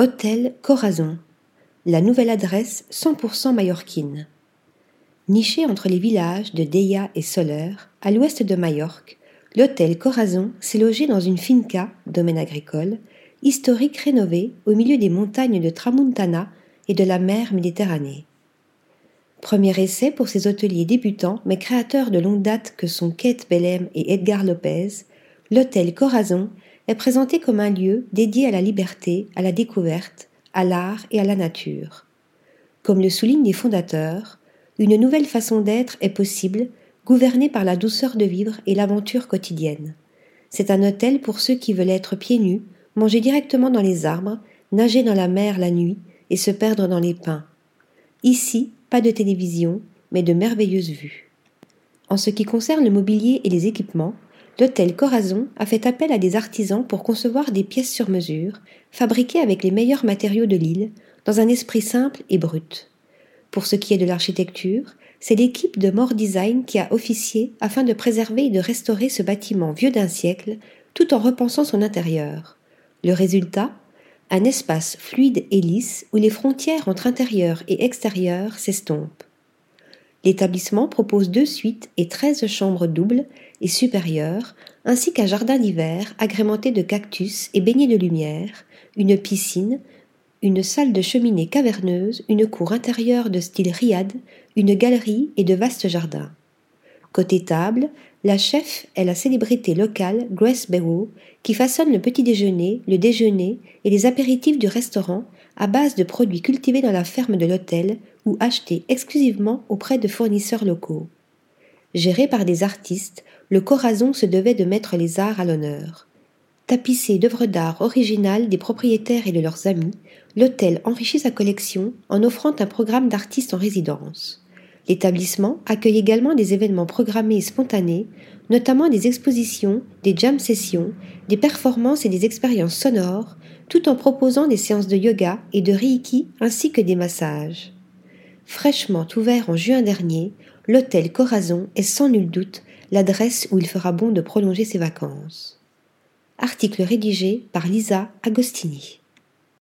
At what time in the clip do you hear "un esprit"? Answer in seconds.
61.40-61.82